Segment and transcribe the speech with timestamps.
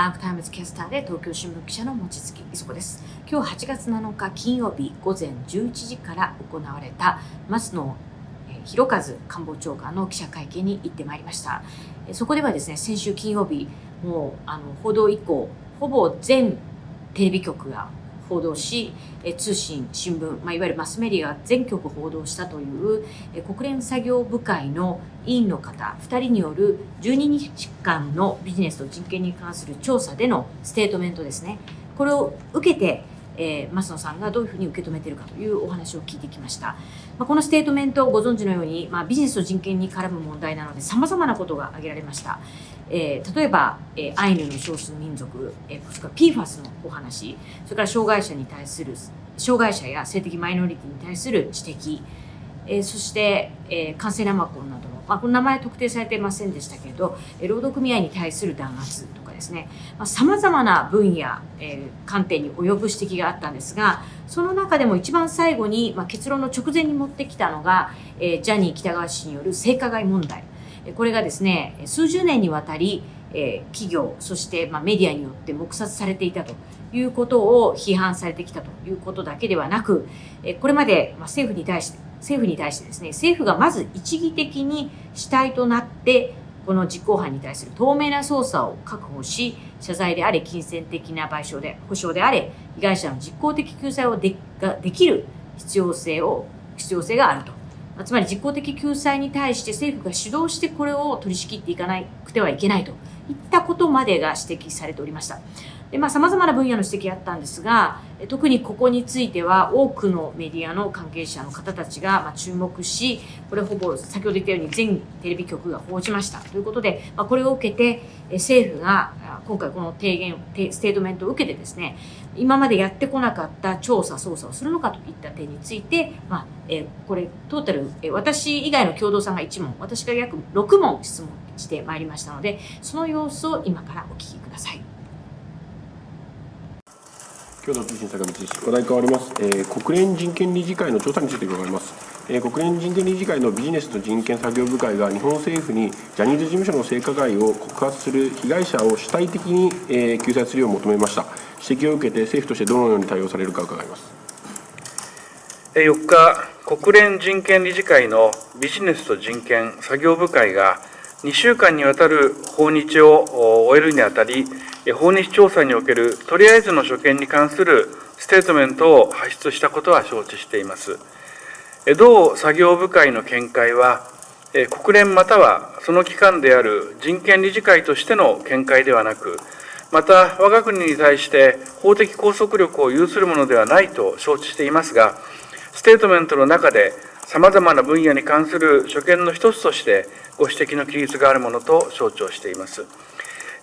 [0.00, 3.04] アークタイムズキャスターで東京新聞記者の望月衣塑子です。
[3.30, 7.20] 今日8月7日金曜日午前11時から行われた
[7.50, 7.94] 松野
[8.64, 11.62] 博一官房長官の記者会見に行ってまいりました。
[12.12, 13.68] そこではですね先週金曜日
[14.02, 16.56] もうあの報道以降ほぼ全
[17.12, 17.90] テレビ局が
[18.30, 18.92] 報道し、
[19.36, 23.04] 通信、新聞、まあ、いわゆるマスメディアが全局報道したという
[23.42, 31.58] 国連作業部会の委員の方2人による12日間のビジネスと人権に関する調査でのステートメントですね。
[31.98, 33.02] これを受けて
[33.40, 36.66] えー、松野さんがどういうふうに受け止めているかというお話を聞いてきました、
[37.18, 42.38] まあ、このステートメントをご存知のように、まあ、ビジネスと人権に絡む問題なのでさまざまなことが挙げられました、
[42.90, 48.94] えー、例えば、えー、アイヌの少数民族、えー、それから PFAS のお話それから障害者に対する
[49.38, 52.02] 障害者や性的マイノリティに対する指摘、
[52.66, 59.68] えー、そして、えー、感染生コンなどの、まあ、この名前特定されていませんでしたけれど、えー、労働組合に対する弾圧とですね
[60.04, 70.44] さまざ、まな分野、えー、観点に及ぶ指摘があったんですがその中でも一番最後に、まあ、結論の直前に持ってきたのが、えー、ジャニー喜多川氏による性加害問題。
[70.96, 73.02] これがですね数十年にわたり、
[73.34, 76.54] えー、企業そして、まあ、メディアによって黙殺されていたと
[76.92, 80.08] いうことを批判されてきたということだけではなく、
[80.42, 86.34] えこれまで、ま、政府に対して政府に対してですね政府がまず一義的に主体となって
[86.70, 95.24] この実行犯に対する透明な捜査を確保し、謝罪であれ、金銭的な賠償で、保障であれ、被害者の実効的救済をでができる
[95.58, 96.46] 必要性を、
[96.76, 98.04] 必要性があると。
[98.04, 102.96] つまり実効的救済に対して政府が主導してこれを取り仕切っていかなくてはいけないといっ
[103.50, 105.40] たことまでが指摘されておりました。
[105.90, 116.38] でまあ、様々な分野の指摘あったんですが、特にここについては多くのメディアの関係者の方たちがま注目し、これほぼ先ほど言ったように全テレビ局が報じました。
[116.38, 118.02] ということで、まあ、これを受けて
[118.32, 119.12] 政府が
[119.48, 120.36] 今回この提言、
[120.70, 121.96] ステートメントを受けてですね、
[122.36, 134.80] 今までやってこなかった調査、捜査をするのかといった点について、まあ、えこれトータル、私以外の共同さんが1問、私が約6問質問してまいりましたので、その様子を今からお聞きください。
[137.62, 141.92] 今日の通信坂道です話題変わります、えー、国連人権理事会の調査について伺います、
[142.30, 151.26] えー、国連人権理事会のビジネスと人権作業部会が日本政府にジャニーズ事務所の性加害を告発する被害者を主体的に、えー、救済するよう求めました。
[151.62, 154.10] 指摘を受けて政府としてどのように対応されるか伺います。
[155.74, 160.80] 4日国連人権理事会のビジネスと人権作業部会が
[161.24, 164.46] 2週間にわたる訪日を終えるにあたり
[164.88, 170.98] 訪日調査におけるとりあえずの所見に関するステートメントを発出したことは承知しています。
[171.98, 174.08] 同作業部会の見解は、
[174.70, 179.38] 国連またはその機関である人権理事会としての見解ではなく、
[179.92, 185.18] また我が国に対して法的拘束力を有するものではないと承知していますが、
[185.72, 186.92] ステートメントの中で
[187.26, 190.06] さまざまな分野に関する所見の一つとして
[190.36, 192.86] ご指摘の記述があるものと承知をしています。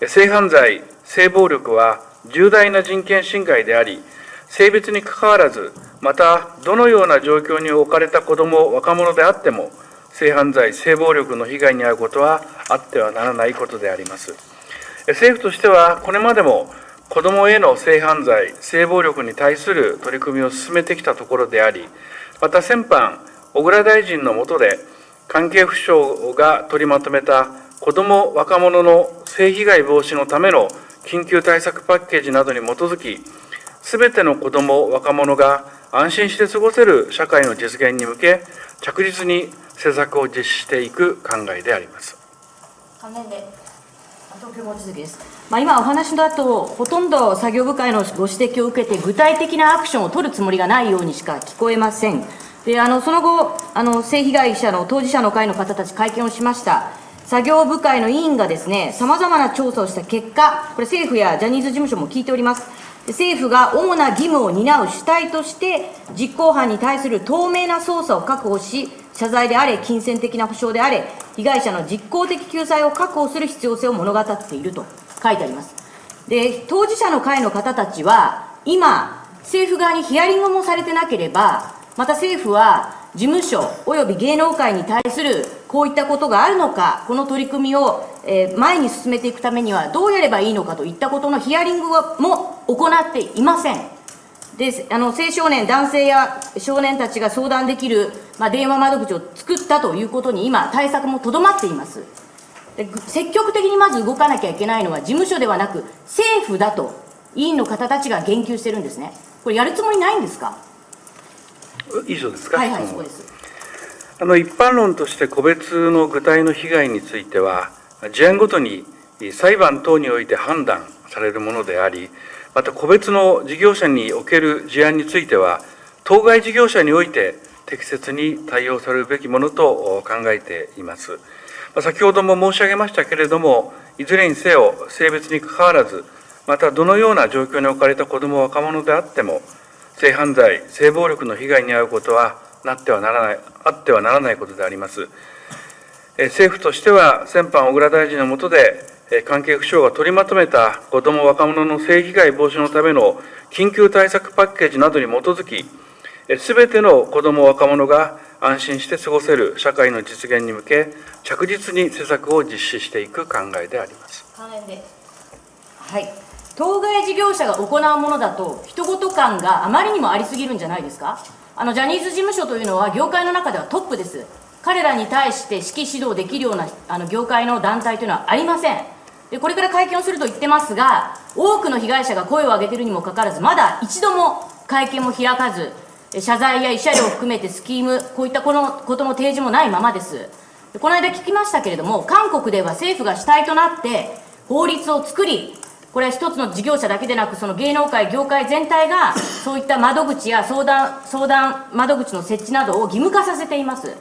[0.06, 4.00] 性犯罪、性暴力は重大な人権侵害であり、
[4.48, 5.72] 性別にかかわらず、
[6.02, 9.72] またどのような状況に置かれた子ども、若者であっても、
[10.12, 14.36] 性犯罪、性暴力の被害に遭うことはあってはならないことであります。
[15.08, 16.72] 政府としては、これまでも
[17.10, 21.88] 子どもへの性犯罪、性暴力に対する取り組みを進めてきたところであり、
[22.40, 23.18] また先般、
[23.54, 24.80] 小倉大臣の下で、
[25.28, 27.50] 関係府省が取りまとめた
[27.80, 30.68] 子ども・若者の性被害防止のための
[31.04, 33.24] 緊急対策パッケージなどに基づき、
[33.82, 38.44] すべての子ども・若者が安心して過ごせる社会の実現に向け、
[38.82, 42.18] 着実に施策を実施していく考えであります。
[43.00, 43.48] 関連で
[44.40, 52.24] 東京望月です、まあ、今お話の後ほとんど作業部会のご指摘を受けて具体的なアクションを取るつもりがないようにしか聞こえません。
[52.66, 56.92] であのその後あの性被害者の当事者の会の方たち会見をしました。
[57.28, 62.66] 作業部会の委員がですね、様々な調査をした結果、これ政府やジャニーズ事務所も聞いております。
[63.06, 71.04] 政府が主な義務を担う主体として、実行犯に対する透明な捜査を確保し、謝罪であれ、金銭的な保障であれ、
[71.36, 74.86] 被害者の実効的救済を確保する必要性を物語っていると
[75.22, 75.76] 書いてあります。
[76.30, 91.88] で、当事者の会の方たちは、今、政府側にヒアリングもされてなければ、また政府は事務所および芸能界に対するこういったことがあるのか、この取り組みを、え前に進めていくためにはどうやればいいのかといったことのヒアリング
[92.20, 93.82] も行っていません。
[94.58, 102.04] であの青少年、男性や少年たちが相談できる、まあ、電話窓口を作ったということに今、対策もとどまっています。
[102.76, 106.94] で積極的にまず動かなきゃいけないのは事務所ではなく政府だと
[107.36, 110.56] 委員の方たちが言及してるんですねこれやるつもりないんですか？
[112.08, 112.58] 以上ですか？
[112.58, 113.34] はいはいそうです
[114.20, 117.72] あの一般論として個別の具体の被害については
[118.12, 118.84] 事案ごとに
[119.32, 122.10] 裁判等において判断されるものであり
[122.56, 125.62] また個別の事業者における事案については
[126.04, 127.36] 当該事業者において
[127.68, 131.20] 適切に対応されるべきものと考えています。
[131.82, 136.06] 先ほども申し上げましたけれども、いずれにせよ、性別にかかわらず、
[136.48, 139.42] またどのような状況に置かれた子ども、若者であっても、
[139.98, 145.10] 性犯罪、性暴力の被害に遭うことはなってはならない、あってはならないことであります。
[146.18, 153.22] 政府としては、先般、小倉大臣の下で、関係府省が取りまとめた子ども・若者の性被害防止のための
[153.52, 155.66] 緊急対策パッケージなどに基づき、
[156.38, 160.94] すべての子ども・若者が安心して過ごせる社会の実現に向け、
[161.24, 164.26] 着実に施策を実施していく考えであります。
[164.38, 166.14] はい
[166.58, 171.24] 当該事業者が行うものだと、人事感があまりにもありすぎるんじゃないですか？
[171.60, 174.28] あのジャニーズ事務所というのは、業界の中ではトップです。
[174.62, 178.78] 彼らに対して指揮指導できるようなあの業界の団体というのはありません。
[179.32, 185.74] でこれから会見をすると言ってますが、多くの被害者が声を上げているにもかかわらず、まだ一度も会見も開かず、
[186.22, 190.30] 謝罪や慰謝料を含めてスキーム、こういったこのことの提示もないままです。
[190.80, 194.16] この間聞きましたけれども、韓国では政府が主体となって
[194.48, 195.58] 法律を作り、
[195.94, 203.96] これは一つの事業者だけでなく、その芸能界、業界全体が、そういった窓口や相談、相談窓口の設置などを義務化させています。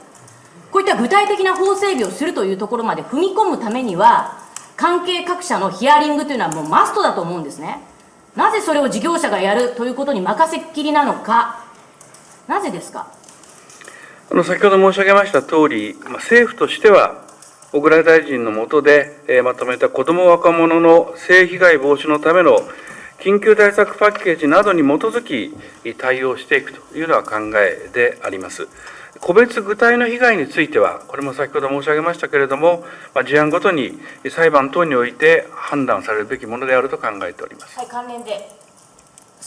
[0.71, 4.37] こういった具体的な法整備をするというところまで踏み込むためには、
[4.75, 7.79] 関係各社のヒアリングというのはもうマストだと思うんですね。
[8.35, 11.63] なぜそれを事業者がやるということに任せっきりなのか、
[12.47, 13.07] なぜですか？
[14.29, 17.25] あの先ほど申し上げましたとおり、まあ、政府としては、
[17.71, 22.61] 小倉大臣の下で、え、まとめた子ども若者の性被害防止のための
[23.19, 25.53] 緊急対策パッケージなどに基づき
[25.97, 28.69] 対応していくというのは考えであります。
[29.19, 33.99] 個別具体の被害については、これも先ほど申し上げましたけれども、まあ、事案ごとに
[34.29, 37.77] 裁判等において判断されるべきものであると考えております。
[37.77, 38.49] はい、関連で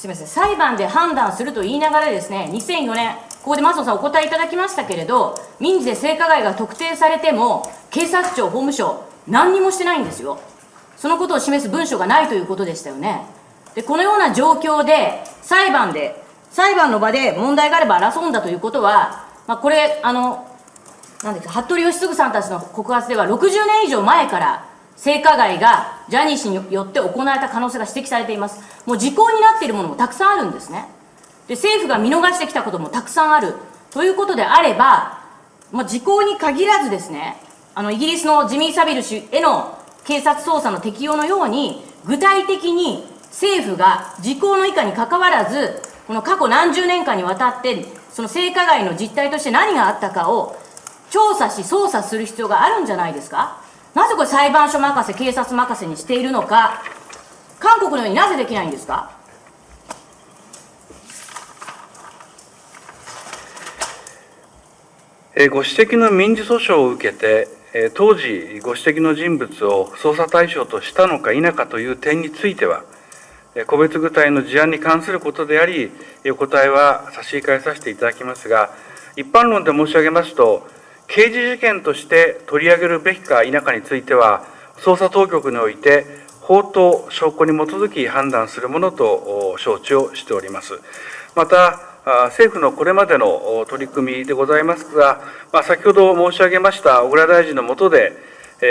[0.00, 10.40] すみません、裁判で判断すると言いながらですね、2004年、ここで麻生さんお答えいただきましたけれど、民事で性加害が特定されても、警察庁、法務省、何にもしてないんですよ。
[10.96, 13.26] そのことを示す文書がないということでしたよね。
[13.74, 20.48] で、このような状況で、裁判で、裁判の場で問題があれば争うんだということは、まあ、これ、あの、
[21.22, 24.69] なんですか、服部義嗣さんたちの告発では、60年以上前から、
[25.00, 28.60] 性加害がジャニー氏によって行われた可能性が指摘されています。
[28.84, 30.88] もう時効になっているものもたくさんあるんですね。
[31.48, 33.54] で、政府が見逃してきたこともたくさんある。
[33.90, 35.20] ということであれば、
[35.72, 37.38] まあ、時効に限らずですね、
[37.74, 50.56] あの、イギリスのジミー・サビル氏への警察捜査の適用のように、具体的に政府が時効の以下にかかわらず、この過去何十年間にわたって、その性加害の実態として何があったかを
[51.08, 53.69] 調査し、捜査する必要があるんじゃないですか。
[53.94, 56.82] なぜこれ裁判所任せ、警察任せにしているのか、
[57.58, 59.10] 韓国のようになぜできないんですか？
[65.34, 72.84] えご指摘の民事訴訟を受けて、え当時ご指摘の人物を捜査対象としたのか否かという点については、
[73.66, 75.90] 個別具体の事案に関することであり、
[76.30, 78.70] お答えは差し控えさせていただきますが、
[79.16, 80.66] 一般論で申し上げますと、
[81.12, 84.44] 刑事事件として取り上げるべきか否かについては、
[84.76, 86.06] 捜査当局において、
[86.40, 90.80] 法と証拠に基づき判断するものと承知をしております。
[91.34, 91.80] また、
[92.26, 95.20] 政府のこれまでの取り組みでございますが、
[95.52, 98.12] ま、先ほど申し上げました小倉大臣の下で、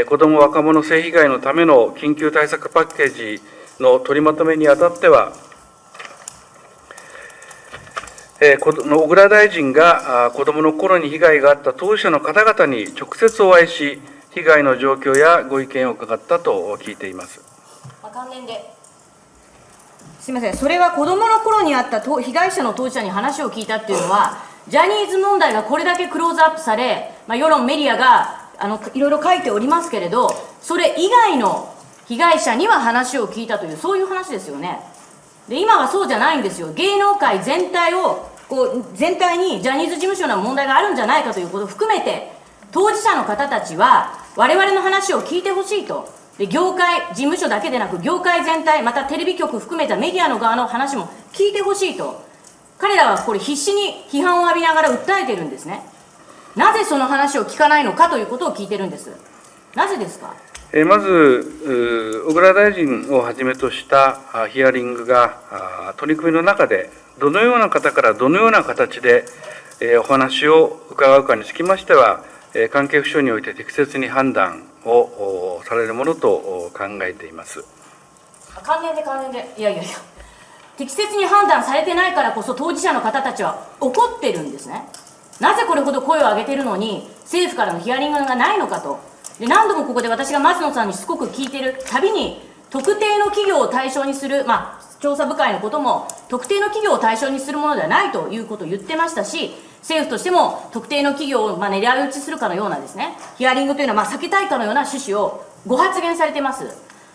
[0.08, 3.42] 子ども・若者性被害のための緊急対策パッケージ
[3.82, 5.34] の取りまとめにあたっては、
[8.42, 17.42] えー、小倉大臣が子どもの頃に被害があった当事者の方々に直接お会いし、被害の状況やご意見を伺ったと聞いています。
[18.14, 18.74] 関連で
[20.20, 30.30] すみません、それは子どもの頃にあった被害者の当事者に話を聞いたっていうのは、ジャニーズ問題がこれだけクローズアップされ、まあ、世論、メディアがあのいろいろ書いておりますけれど、
[30.62, 31.74] それ以外の
[32.08, 34.80] 被害者には話を聞いたという、そういう話ですよね。
[35.50, 42.32] で今はそうじゃないんですよ、芸能界全体をこう全体にジャニーズ事務所の問題があるんじゃないかということを含めて、
[42.72, 52.24] 当事者の方たちは、我々の話を聞いてほしいと、で業界、事務所だけでなく、業界全体、またテレビ局含めたメディアの側の話も聞いてほしいと、
[52.78, 55.84] 彼らはこれ、必死に批判を浴びながら訴えてるんですね。
[56.56, 59.12] なぜその話を聞かないのかということを聞いてるんです。
[59.76, 60.34] なぜですか？
[60.86, 69.26] まず、小倉大臣をはじめとしたヒアリングが取り組みの中で、どのような方からどのような形で、
[69.82, 72.24] えお話を伺うかにつきましては、
[72.54, 77.64] え関係府省において適切に判断をおされるものと考えています。
[78.62, 79.54] 関連で関連で。
[79.58, 79.92] いやいやいや。
[80.78, 84.88] 適切に判断されてないからこそ当事者の方たちは怒ってるんですね。
[85.40, 89.09] なぜこれほど声を上げているのに政府からのヒアリングがないのかと。
[89.40, 91.80] で何度もここで私が松野さんにしつこく聞いてる。
[91.88, 106.66] たびに特定の企業を対象にするまあ調査部会のことも特定の企業を対象にするものではないということを言ってましたし政府としても特定の企業をまあ狙い撃ちするかのようなですねヒアリングというのはまあ避けたいかのような趣旨をご発言されてます。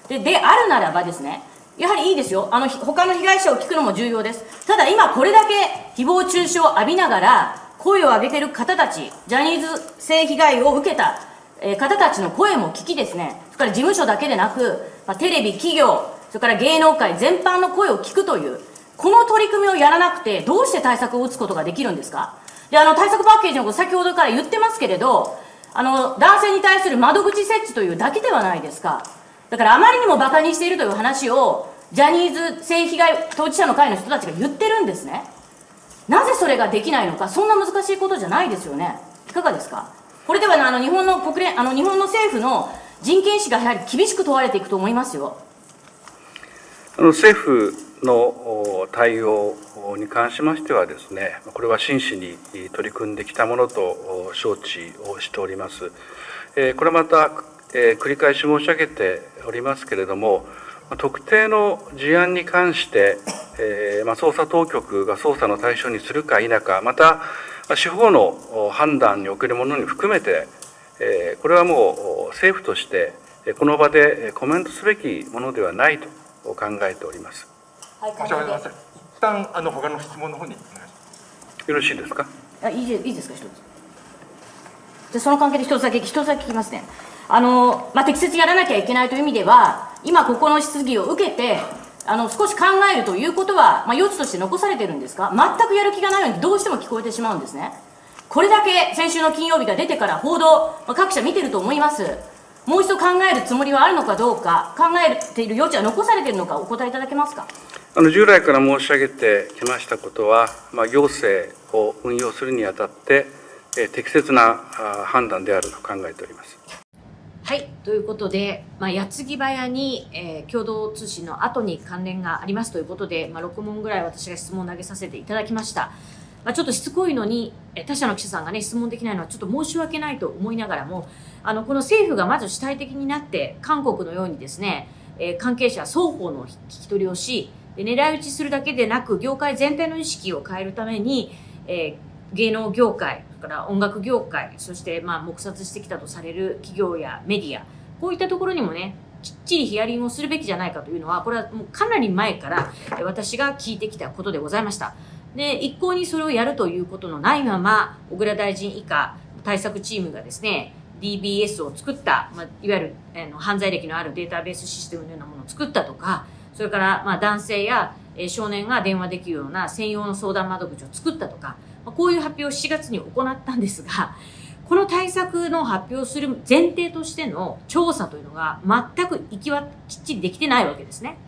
[0.08, 1.42] でであるならばですね
[1.76, 2.48] やはりいいですよ。
[2.50, 4.66] あの他の被害者を聞くのも重要です。
[4.66, 11.20] ただ今これだけ誹謗中傷を浴びながら声を上げている方たちジャニーズ性被害を受けた、
[11.64, 13.40] えー方たちの声も聞きですね。
[13.46, 18.60] それから事務所だけでなく、まあ、テレビ企業それから芸能界全般の声を聞くという
[18.96, 22.36] この取り組みをやらなくてどうして対策を打つことができるんですか？
[22.70, 25.38] であの対策パッケージのこと先ほどから言ってますけれど
[25.72, 29.02] あの男性に対する窓口設置というだけではないですか。
[29.50, 35.22] だからあまりにもバカにしているという話をジャニーズ性被害当事者の会の人たちが言ってるんですね。
[36.08, 38.98] なぜそれができないのかそんな難しいことじゃないですよね。
[39.30, 39.92] いかがですか？
[40.26, 42.68] これではねあの日本の国連あの日本の政府の
[43.02, 45.36] 人権意識がやはり厳しく問われていくと思いますよ
[46.96, 49.56] あの政府の対応
[49.96, 52.36] に関しましてはですね、これは真摯に
[52.70, 55.90] 取り組んできたものと承知をしております。
[56.76, 57.30] これまた、
[57.72, 60.46] 繰り返し申し上げておりますけれども、
[60.98, 63.18] 特定の事案に関して、
[63.58, 67.22] えまあ、捜査当局が捜査の対象にするか否か、また
[67.74, 70.46] 司法のお判断におけるものに含めて、
[71.00, 73.12] えーこれはもうお政府として、
[73.46, 76.08] えーこの場でえーコメントすべきものではないと
[76.44, 77.48] 考えております。
[78.00, 78.72] はい申し訳ございません。
[78.72, 78.74] 一
[79.20, 81.68] 旦あの他の質問の方にお願いします。
[81.70, 82.26] よろしいですか？
[82.62, 86.82] あいいでいいですか一つじゃあその関係で一つだけ一つだけ聞きますね
[87.28, 91.58] あの、まあ、適切にやらなきゃいけないという意味では今ここの質疑を受けて
[92.06, 95.32] あの少し考えるということは、まあ、余地として残されてるんですか？
[95.34, 97.72] 全くやる気がないようにどうしても聞こえてしまうんですね。
[98.28, 102.04] これだけ先週の金曜日が出てから報道、まあ各社見てると思います。
[102.66, 107.46] もう一度考えるつもりはあるのかどうか考えている余地は残されているのかお答えいただけますか？
[107.96, 113.26] あの従来から申し上げてきましたことは、まあ、行政を運用するにあたって、
[113.78, 114.56] え適切な
[115.06, 116.58] 判断であると考えております。
[117.46, 125.92] はい、ということで、まあ、矢継ぎ早に、えー共同通信の後に関連がありますということで、まあ、6問ぐらい私が質問を投げさせていただきました。
[126.42, 131.06] まあ、ちょっとしつこいのに、え他社の記者さんがね、質問できないのはちょっと申し訳ないと思いながらも、
[131.42, 141.30] あの、この政府がまず主体的になって、韓国のようにですね、えー関係者双方の聞き取りをし、狙い撃ちするだけでなく、業界全体の意識を変えるために、
[141.66, 147.64] えー芸能業界、から音楽業界、そしてまあ黙殺してきたとされる企業やメディア、
[148.00, 152.72] こういったところにもね、きっちりヒアリングをするべきじゃないかというのは、これはもうかなり前から
[153.02, 154.94] 私が聞いてきたことでございました。
[155.36, 174.16] で、一向にそれをやるということのないまま、小倉大臣以下対策チームがですね、DBS を作った、まあ、いわゆるあの犯罪歴のあるデータベースシステムのようなものを作ったとか、それからまあ男性やえ少年が電話できるような専用の相談窓口を作ったとか、こういう発表を7月に行ったんですが、
[174.68, 181.18] この対策の発表する前提としての調査というのが全く行きはきっちりできてないわけですね。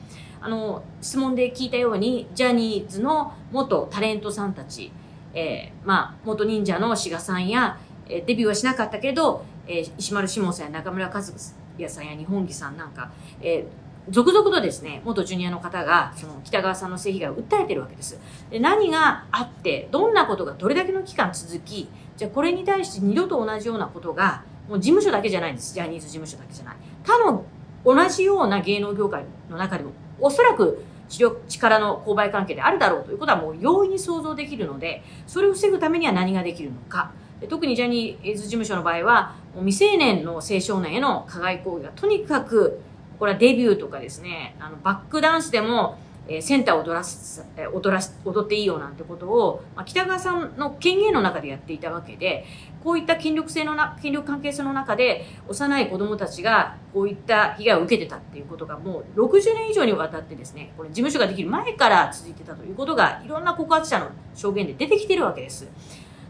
[0.40, 4.92] あの、質問で聞いたように、ジャニーズの元タレントさんたち、
[5.34, 13.10] えーまあ、元忍者の志賀さんや、えーデビューはしなかったけど、えー石丸志門さんや中村和也さんや日本木さんなんか、
[13.42, 18.20] えー続々とですね、元ジュニアの方が、その北川さんの性被害を訴えてるわけです。
[18.50, 25.74] で何があって、どんなことがどれだけの期間続き、じゃあこれに対して二度と同じようなことが、もう事務所だけじゃないんです。
[25.74, 26.76] ジャニーズ事務所だけじゃない。
[27.04, 27.44] 他の
[27.84, 37.10] 同じような芸能業界の中でも、おそらく力の購買関係であるだろうということはもう容易に想像できるので、それを防ぐためには何ができるのか。
[37.48, 42.80] 特にジャニーズ事務所の場合は、未成年の青少年への加害行為がとにかく、
[43.18, 52.44] これはデビューとかですね、あのバックダンスでも、えーセンターを踊らす、踊らす、踊っていいよなんてことを、まあ、北川さんの権限の中でやっていたわけで、
[52.82, 65.68] こういった権力性のな、権力関係性の中で、幼い子供たちがこういった被害を受けてたっていうことがもう60年以上にわたってですね、これ事務所ができる前から続いてたということが、いろんな告発者の証言で出てきてるわけです。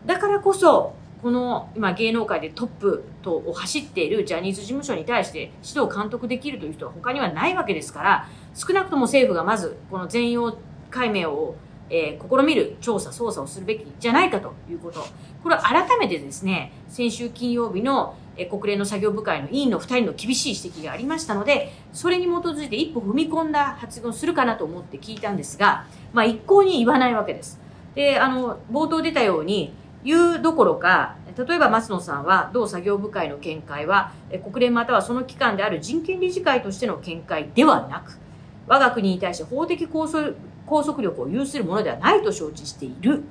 [0.05, 0.95] だからこそ、
[1.27, 10.57] この今芸能界でトップとを走っているジャニーズ事務所に対して指導監督できるという人は他にはないわけですから少なくとも政府がまずこの全容
[10.89, 11.57] 解明を、
[11.91, 15.05] えー、試みる調査捜査をするべきじゃないかということ
[15.43, 18.15] これを改めてですね先週金曜日の
[18.49, 27.59] 国連の作業部会の委員の2人の厳しい指摘がありましたのでそれに基づいて一歩踏み込んだ発言をするかなと思って聞いたんですが、まあ、一向に言わないわけです。
[27.97, 29.73] であの冒頭出たように
[30.05, 34.13] 言うどころか例えば松野さんは同作業部会の見解は
[34.45, 38.19] 国連またはその機関である人権理事会としての見解ではなく
[38.67, 43.25] 我が国に対して法的拘束力を有するものではないと承知している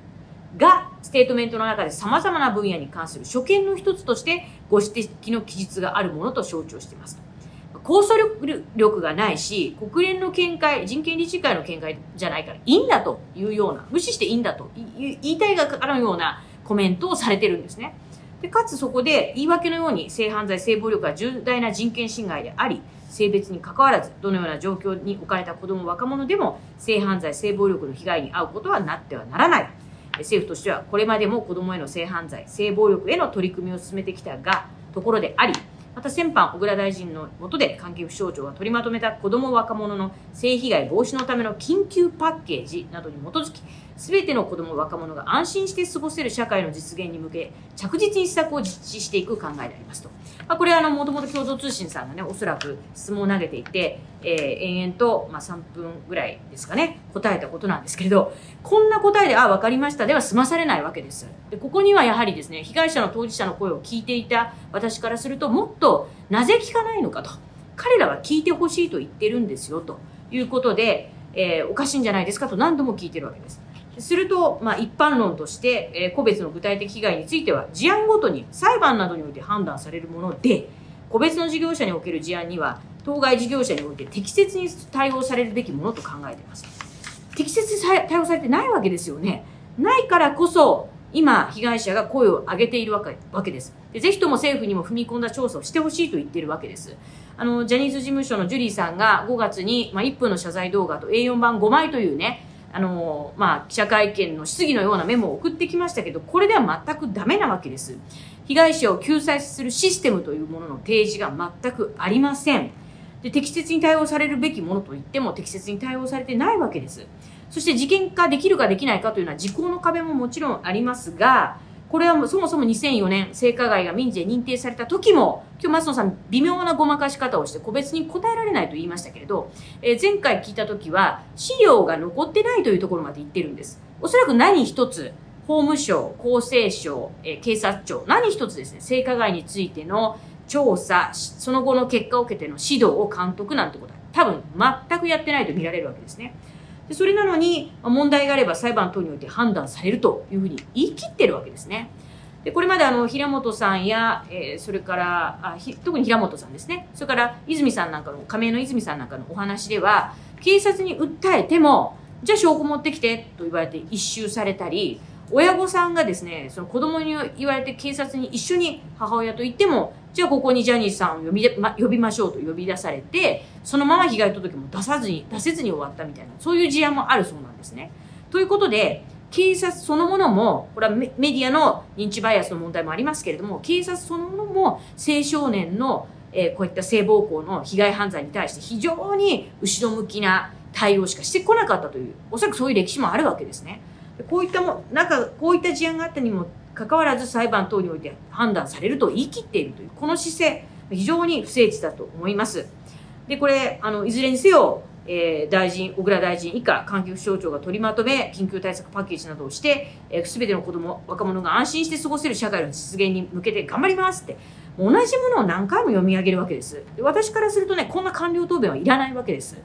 [0.58, 7.26] がステートメントの中でさまざまな分野に関する所見の一つとしてご指摘の記述があるものと象徴しています。
[7.84, 8.18] 拘束
[8.76, 17.96] 力がないし、国連の見解、人権理事会の見解じゃないからいいんだというような、無視していいんだと言いたいがかかるようなコメントをされてるんですね。
[18.42, 29.70] でかつそこで言い訳のように性犯罪、性暴力は重大な人権侵害であり、性別に関わらず、どのような状況に置かれた子供、若者でも性犯罪、性暴力の被害に遭うことはなってはならない。
[30.18, 35.54] 政府としてはこれまでも子供への性犯罪、性暴力への取り組みを進めてきたが、ところであり、
[35.96, 43.64] また先般、小倉大臣の下で関係府省庁が取りまとめた子ども若者の性被害防止のための緊急パッケージなどに基づき、
[43.96, 50.10] すべての子ども若者が安心して過ごせる社会の実現に向け、着実に施策を実施していく考えでありますと。
[50.48, 61.28] まあ、これはあの、もともと共同通信さんがね、おそらく質問を投げていて、えー、延々と、まあ、3分ぐらいですかね、答えたことなんですけれど、こんな答えで、あ、わかりましたでは済まされないわけです。
[61.50, 67.32] で、ここにはやはりですね、被害者の当事者の声を聞いていた私からすると、もっと、なぜ聞かないのかと。
[67.76, 70.00] 彼らは聞いてほしいと言ってるんですよ、と
[70.32, 73.65] いうことで、えー、おかしいんじゃないですかと何度も聞いてるわけです。
[73.98, 80.70] すると、まあ、一般論として、えー、個別の具体的被害については事案ごとに裁判などにおいて判断されるもので
[81.10, 86.66] 個別の事業者における事案には当該事業者において適切に対応されるべきものと考えています。
[87.36, 89.46] 適切に対応されてないわけですよね。
[89.78, 93.76] ないからこそ今被害者が声を上げているわけわけです。
[93.94, 96.98] でぜひとも政府にも踏み込んだ調査をしてほしいと言っているわけです。
[97.38, 107.98] あのジャニーズ事務所のジュリーさんが5月に、まあ、1分の謝罪動画と A4 版5枚というねあのまあ、記者会見の質疑のようなメモを送ってきましたけど、これでは全くダメなわけです。
[108.44, 112.72] 被害者を救済するシステムというものの提示が全くありません。
[113.24, 117.08] で適切に対応されるべきものといっても適切に対応されてないわけです。
[117.50, 121.58] そして事件化できるかできないかというのは時効の壁ももちろんありますが、
[121.90, 133.80] これはそもそも2004年性加害が民事で認定された時も今日松野さん微妙なごまかし方をして個別に答えられないと言いましたけれど、えー、前回聞いた時は資料が残ってないというところまで言ってるんです。
[134.02, 135.14] おそらく何一つ
[135.48, 144.44] 法務省厚生省、えー、警察庁何一つですね性加害についての調査その後の結果を受けての指導を監督なんてことは多分
[144.90, 146.34] 全くやってないと見られるわけですね。
[146.88, 151.90] でそれなのに問題があれば裁判等において判断されるというふうに言い切ってるわけですね。
[152.46, 177.92] でこれまであの平本さんや、えー、それからあ特に平本さんですねそれから泉さんなんかの加盟の泉さんなんかのお話では警察に訴えてもじゃあ証拠持ってきてと言われて一周されたり親御さんがですねその子供に言われて警察に一緒に母親と行ってもじゃあここにジャニーさんを呼び,、ま、呼びましょうと呼び出されてそのまま被害届も出さずに出せずに終わったみたいなそういう事案もあるそうなんですね。
[178.32, 193.82] ということで警察そのものもこれはメディアの認知バイアスの問題もありますけれども警察そのものも青少年の、えー、こういった性暴行の被害犯罪に対して非常に後ろ向きな対応しかしてこなかったというおそらくそういう歴史もあるわけですね。
[194.30, 202.68] こういったもなんかこういった事案があったにもかかわらず裁判等において判断されると言い切っているというこの姿勢非常に不誠実だと思います。
[203.28, 214.38] でこれあのいずれにせよ、えー、大臣小倉大臣以下関係府省庁が取りまとめ緊急対策パッケージなどをして、えー、全ての子ども若者が安心して過ごせる社会の実現に向けて頑張りますって
[214.78, 219.58] 同じものを何回も読み上げるわけです私からするとねこんな官僚答弁はいらないわけです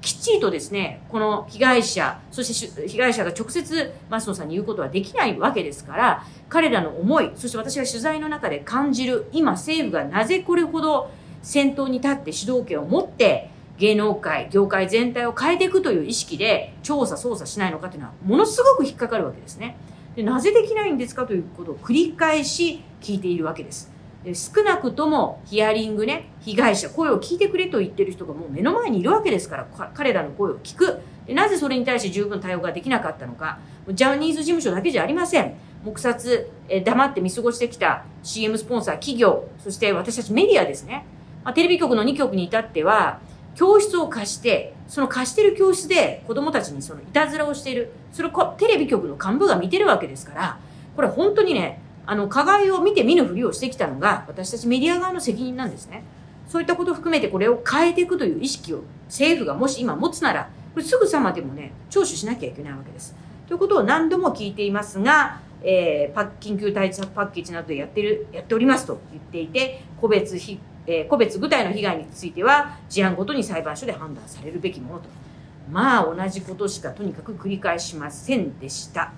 [0.00, 11.10] きっちりとですね、この被害者、そして被害者が直接増野さんに言うことはできないわけですから、彼らの思い、そして私が取材の中で感じる、今政府がなぜこれほど
[11.42, 19.76] 先頭に立って主導権を持って、芸能界、業界全体を変えていくという意識で調査、捜査しないのかというのは、ものすごく引っかかるわけですね。
[20.16, 23.97] でなぜできないんですかということを繰り返し聞いているわけです。
[24.34, 31.00] 少なくともヒアリングね被害者声を聞いてくれと言ってる人がもう目の前にいるわけですから彼らの声を聞く
[31.34, 33.58] なぜそれに対して十分対応ができなかったのか、
[33.92, 35.54] ジャニーズ事務所だけじゃありません。
[35.84, 41.04] 黙殺、え黙って見過ごしてきた CM スポンサー企業、そして私たちメディアですね。
[41.44, 43.20] まあ、テレビ局の2局に至っては、
[43.54, 50.58] 教室を貸して、その貸してる教室で子供たちにそのいたずらをしている、それをテレビ局の幹部が見てるわけですから、
[50.96, 56.04] これ本当にね、あの、加害を見て見ぬふりをしてきたのが、私たちメディア側の責任なんですね。
[56.48, 63.14] そういったことを含めてこれを変えていくという意識を政府がもし今持つなら、これすぐさまでもね、聴取しなきゃいけないわけです。
[63.46, 75.10] ということを何度も聞いていますが、えーパッ緊急対策パッケージなどでやってる、やっておりますと言っていて、個別ひ、えー個別具体の被害については、事案ごとに裁判所で判断されるべきものと。
[75.70, 79.12] まあ、同じことしかとにかく繰り返しませんでした。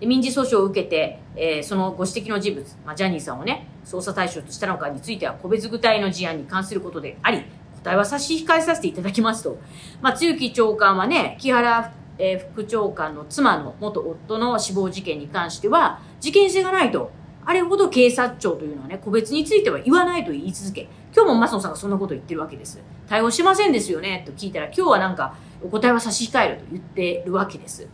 [0.00, 7.44] で民事訴訟を受けて、えーそのご指摘の人物、まあ、ジャニーさんをね、捜査対象としたのかについては、個別具体の事案に関することであり、
[7.82, 9.58] 答えは差し控えさせていただきますと。
[10.00, 17.10] まあ、露木長官はね、木原、えー副長官の妻の元夫の死亡事件に関しては、事件性がないと。
[17.44, 22.78] あれほど警察庁というのはね、個別については言わないと言い続け、今日も松野さんがそんなこと言ってるわけです。
[23.08, 27.88] 対応しませんですよね、と聞いたら、今日はなんか、お答えは差し控えると言ってるわけです。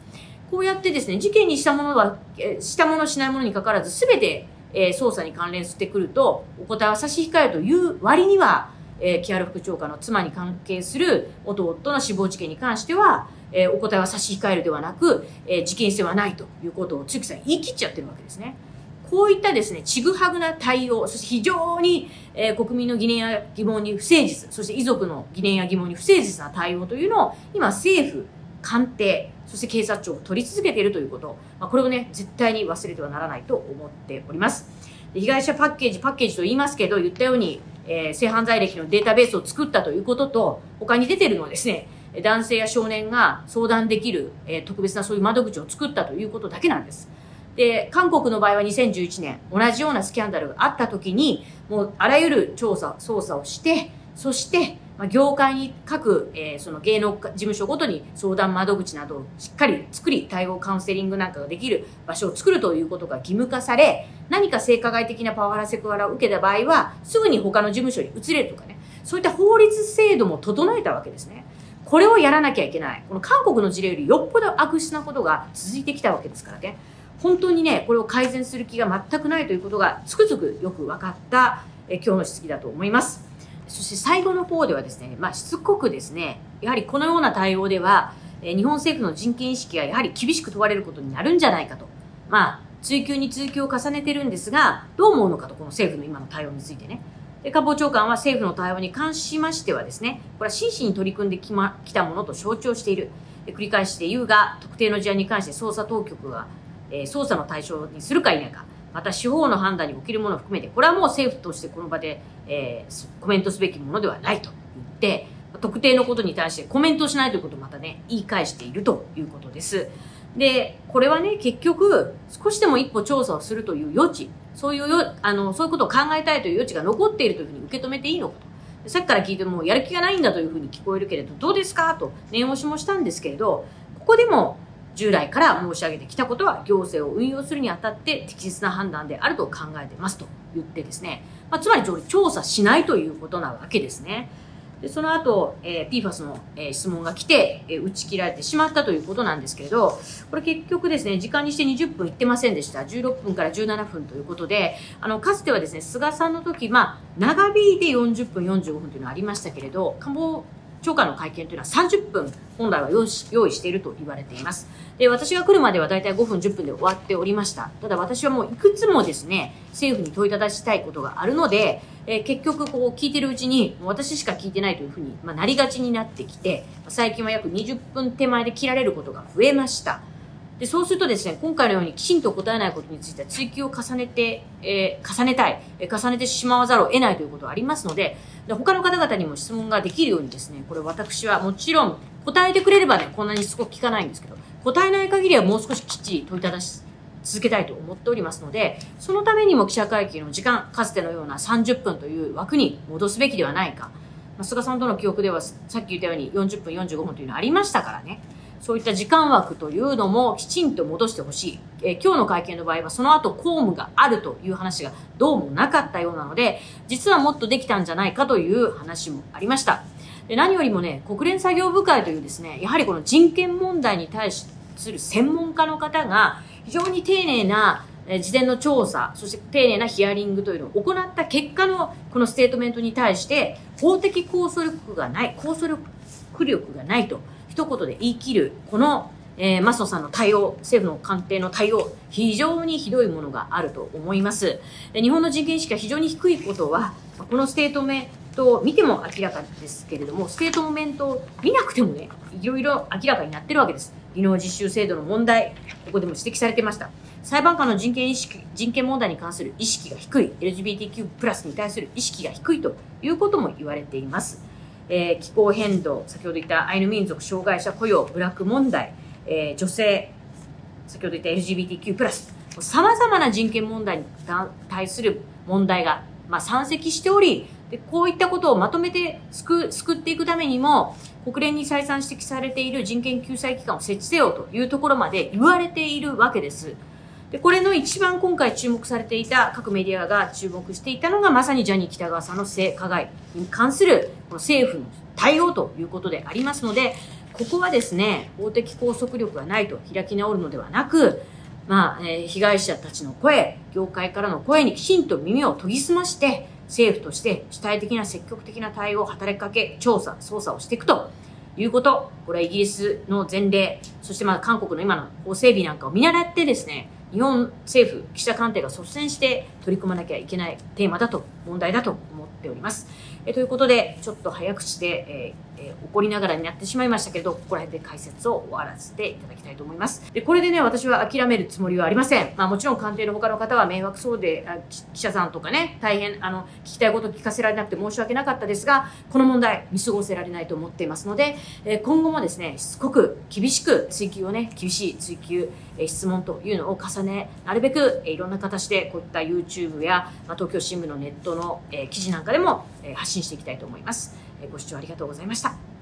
[0.55, 18.55] こうやってですね、事件にしたものは、えしたものしないものにかかわらず、すべて、えー捜査に関連してくると、お答えは差し控えるという割には、えー木原副長官の妻に関係する元夫の死亡事件に関しては、えーお答えは差し控えるではなく、えー事件性はないということを、つゆきさん言い切っちゃってるわけですね。
[19.11, 28.25] こういったですね、ちぐはぐな対応、そして非常に、えー国民の疑念や疑問に不誠実、そして遺族の疑念や疑問に不誠実な対応というのを、今政府、
[28.62, 34.69] 官邸、そして警察庁を取り続けているということ、まあ、これをね、絶対に忘れてはならないと思っております。
[35.14, 41.87] で被害者パッケージ、パッケージと言いますけど、言ったように、えー性犯罪歴のデータベースを作ったということと、他に出てるのはですね、
[42.21, 47.09] 男性や少年が相談できる、えー特別なそういう窓口を作ったということだけなんです。
[47.55, 71.44] で、韓国の場合は2011年、同じようなスキャンダルがあった時に、もうあらゆる調査、捜査をして、そして、まあ、業界に各、えーその芸能事務所ごとに相談窓口などをしっかり作り、対応カウンセリングなんかができる場所を作るということが義務化され、何か性加害的なパワハラセクハラを受けた場合は、すぐに他の事務所に移れるとかね、そういった法律制度も整えたわけですね。
[71.85, 73.04] これをやらなきゃいけない。
[73.09, 76.76] この韓国の事例よりよっぽど悪質なことが続いてきたわけですからね。
[77.20, 83.34] 本当にね、これを改善する気が全くないということがつくづくよく分かったえ今日の質疑だと思います。
[83.68, 91.87] そして最後の方ではですね、まあ、しつこくですね、やはりこのような対応では、え日本政府の人権意識がやはり厳しく問われることになるんじゃないかと。
[92.29, 97.00] まあ、追及に追及を重ねてるんですが、どう思うのかと、この政府の今の対応についてね。
[97.42, 103.11] で官房長官は政府の対応に関しましてはですね、これは真摯に取り組んでき,、ま、きたものと承知をしている。
[103.46, 106.46] 繰り返して言うが、特定の事案に関して捜査当局が、
[106.90, 115.26] えー捜査の対象にするか否か、また司法の判断に起きるものを含めて、これはもう政府としてこの場で、えーコメントすべきものではないと言って、
[115.61, 119.88] 特定のことに対してコメントしないということをまたね、言い返しているということです。
[120.37, 128.35] で、これはね、結局、少しでも一歩調査をするという余地、そういうよ、あの、そういうことを考えたいという余地が残っているというふうに受け止めていいのか
[128.85, 128.90] と。
[128.90, 133.64] さっきから聞いても、やる気がないんだというふうに聞こえるけれど、どうですかと念押しもしたんですけれど、
[133.98, 134.59] ここでも、
[134.94, 144.28] 従来から申し上げてきたことは、行政を運用するにあたって適切な判断であると考えてますと言ってですね、まあ、つまり調査しないということなわけですね。
[144.85, 149.98] でその後、えー、PFAS の、えー質問が来て、えー打ち切られてしまったということなんですけれど、
[150.30, 152.80] これ結局ですね、時間にして20分いってませんでした。
[152.80, 160.44] 16分から17分ということで、あの、かつてはですね、菅さんの時、まあ、長引いて40分、45分というのはありましたけれど、官房
[160.85, 164.68] 長官の会見というのは30分、本来は用意していると言われています。
[164.99, 167.70] で、私が来るまでは大体5分、10分で終わっておりました。
[167.81, 180.03] ただ私はもういくつもですね、政府に問いただしたいことがあるので、えー結局こう聞いてるうちに、私しか聞いてないというふうに、まあ、なりがちになってきて、最近は約20分手前で切られることが増えました。
[180.59, 196.81] で、そうするとですね、今回のようにきちんと答えないことについては追求を重ねて、えー重ねたい、えー重ねてしまわざるを得ないということがありますので、で他の方々にも質問ができるようにですね、これ私はもちろん答えてくれればね、こんなにしつこく聞かないんですけど、答えない限りはもう少しきっちり問いただし、
[197.25, 203.90] 続けたいと思っておりますので、そのためにも記者会見の時間、かつてのような30分という枠に戻すべきではないか。
[204.37, 208.21] まあ菅さんとの記憶ではさっき言ったように40分、45分というのはありましたからね。
[208.64, 211.59] そういった時間枠というのもきちんと戻してほしい。
[211.83, 219.85] えー今日の会見の場合はその後公務があるという話がどうもなかったようなので、実はもっとできたんじゃないかという話もありました。
[220.29, 224.48] で何よりもね、国連作業部会というですね、やはりこの人権問題に対す
[224.90, 227.85] る専門家の方が、非常に丁寧な
[228.18, 235.77] 事前の調査、そして丁寧なヒアリングというのを行った結果のこのステートメントに対して、法的拘束力がない、拘束
[236.46, 237.20] 力がないと
[237.55, 244.59] 一言で言い切る、この、えー、マストさんの対応、政府の官邸の対応、非常にひどいものがあると思います。
[244.93, 252.09] で日本の人権意識が非常に低いことは、このステートメントを見ても明らかですけれども、ステートメントを見なくてもね、
[252.40, 253.95] いろいろ明らかになってるわけです。
[254.17, 255.55] 技能実習制度の問題、
[255.87, 256.90] ここでも指摘されてました。
[257.23, 264.54] 裁判官の人権意識、人権問題に関する意識が低い、LGBTQ+, プラスに対する意識が低いということも言われています。
[264.88, 268.92] えー、気候変動、先ほど言ったアイヌ民族、障害者雇用、ブラック問題、
[269.27, 270.12] えー、女性、
[270.87, 274.05] 先ほど言った LGBTQ+, プラス様々な人権問題に
[274.68, 286.75] 対する問題が、まあ、山積しており、でこういったことをまとめて救救っていくためにも、国連に再三指摘されている人権救済機関を設置せよというところまで言われているわけです。
[287.35, 296.94] でこれの一番今回注目されていた各メディアが注目していたのがまさにジャニー喜多川さんの性加害に関するこの政府の対応ということでありますので
[297.33, 301.23] ここはですね法的拘束力がないと開き直るのではなく
[301.66, 311.11] まあ、えー、被害者たちの声業界からの声にきちんと耳を研ぎ澄まして政府として主体的な積極的な対応を働きかけ調査捜査をしていくと
[311.57, 322.88] いうこと、これはイギリスの前例、そしてまあ韓国の今の法整備なんかを見習ってですね、日本政府、記者官邸が率先して取り組まなきゃいけないテーマだと、問題だと思っております。
[323.24, 330.12] えということで、ちょっと早口で、えーえー、怒りながらになってしまいましたけれど、ここら辺で解説を終わらせていただきたいと思います。
[330.12, 332.33] で、これでね、私は諦めるつもりはありません。
[332.37, 334.46] まあもちろん官邸の他の方は迷惑そうで、
[334.92, 345.48] 記者さんとかね、大変、あの、聞きたいこと聞かせられなくて申し訳なかったですが、この問題、見過ごせられないと思っていますので、えー、今後もですね、しつこく厳しく追及をね、厳しい追及、
[345.79, 354.24] えー、質問というのを重ね、なるべく、えー、いろんな形でこういった YouTube や、まあ、東京新聞のネットの、えー、記事なんかでも、えー、発信していきたいと思います。
[354.48, 355.74] ご視聴ありがとうございました。